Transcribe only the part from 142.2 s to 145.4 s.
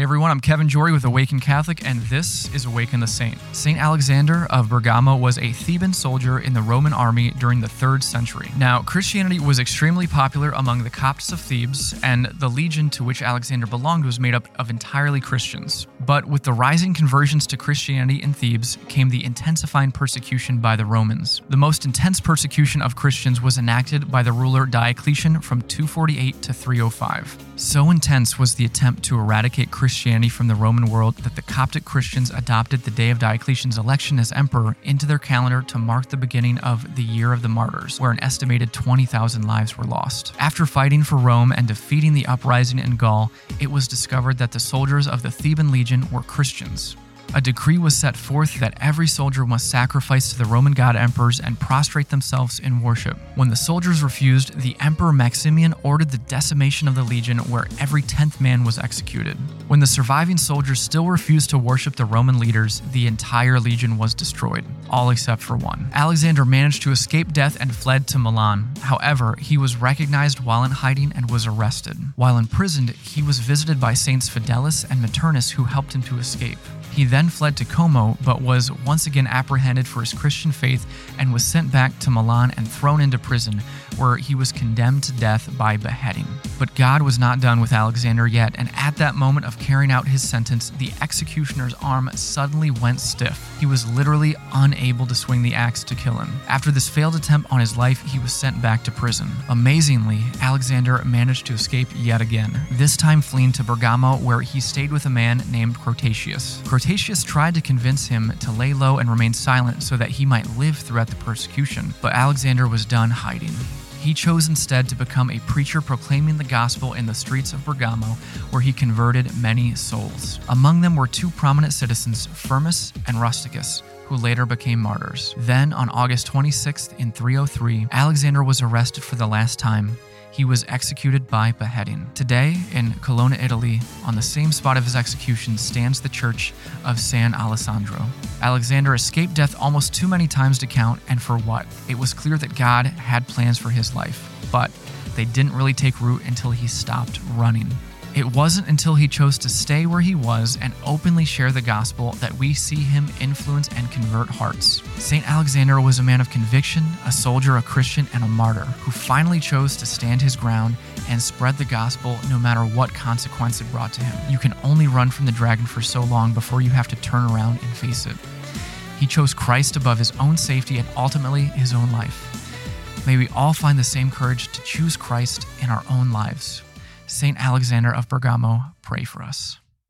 that God had plans for his life, but they